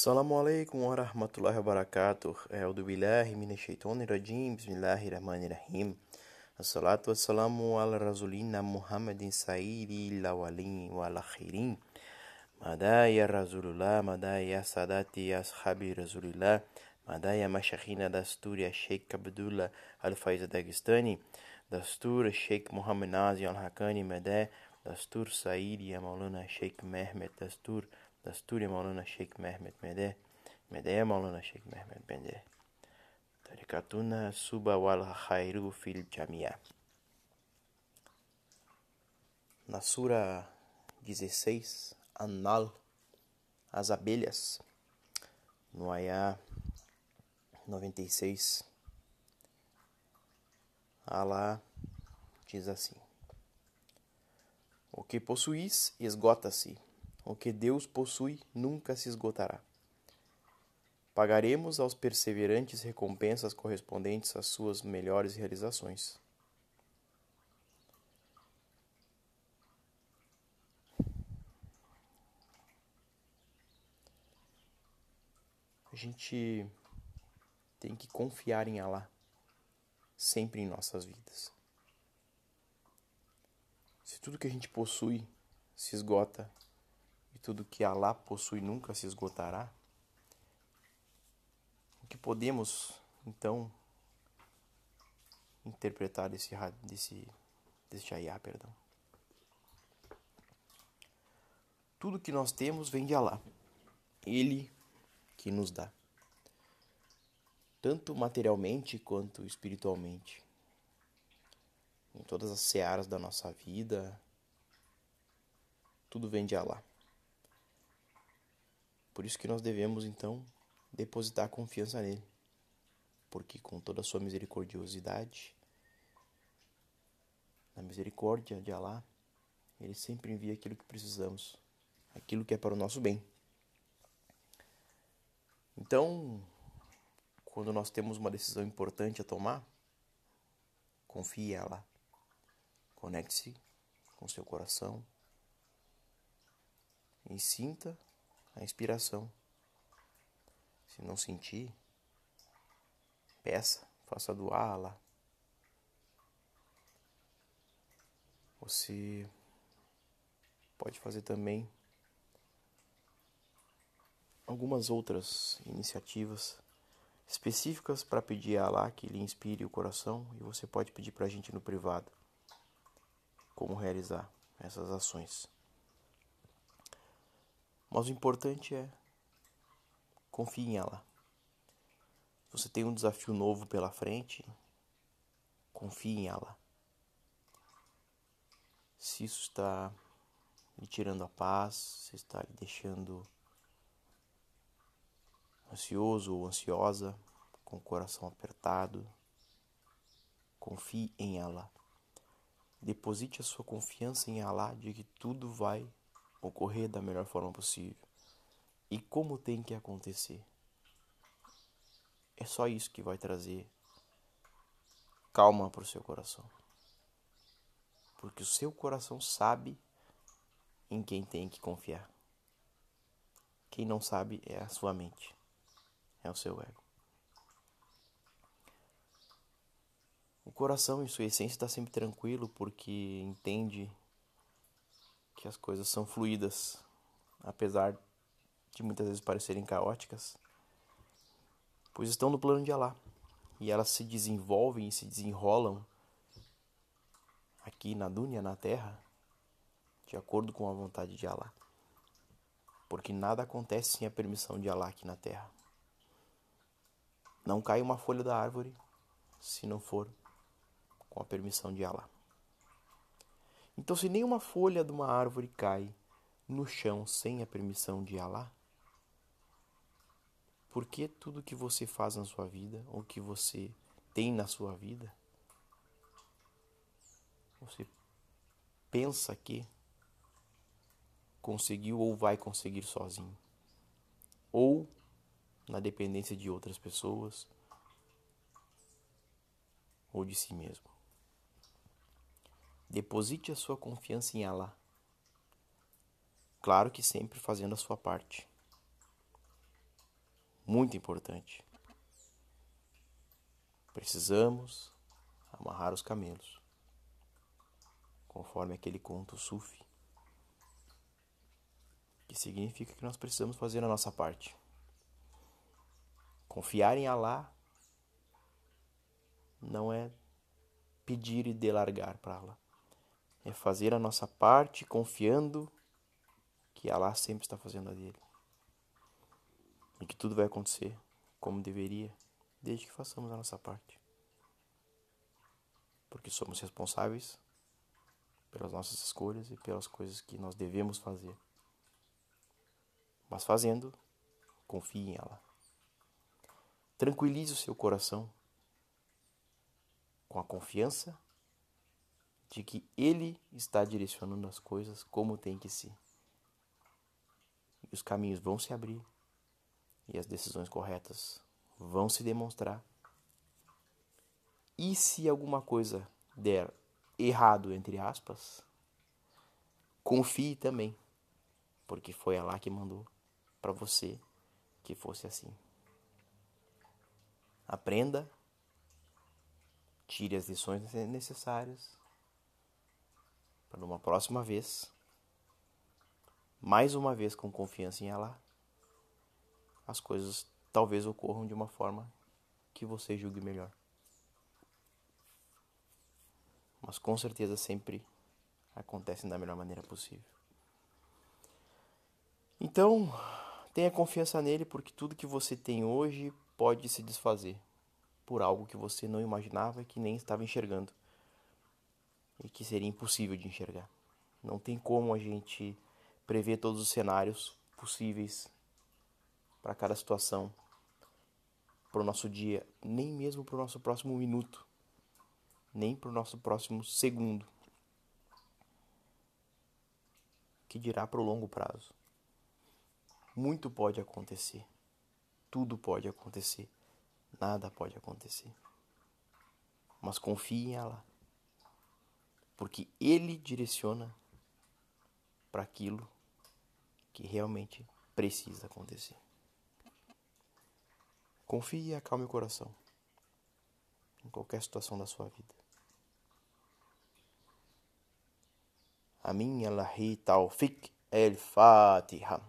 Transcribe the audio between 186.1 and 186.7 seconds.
em Allah.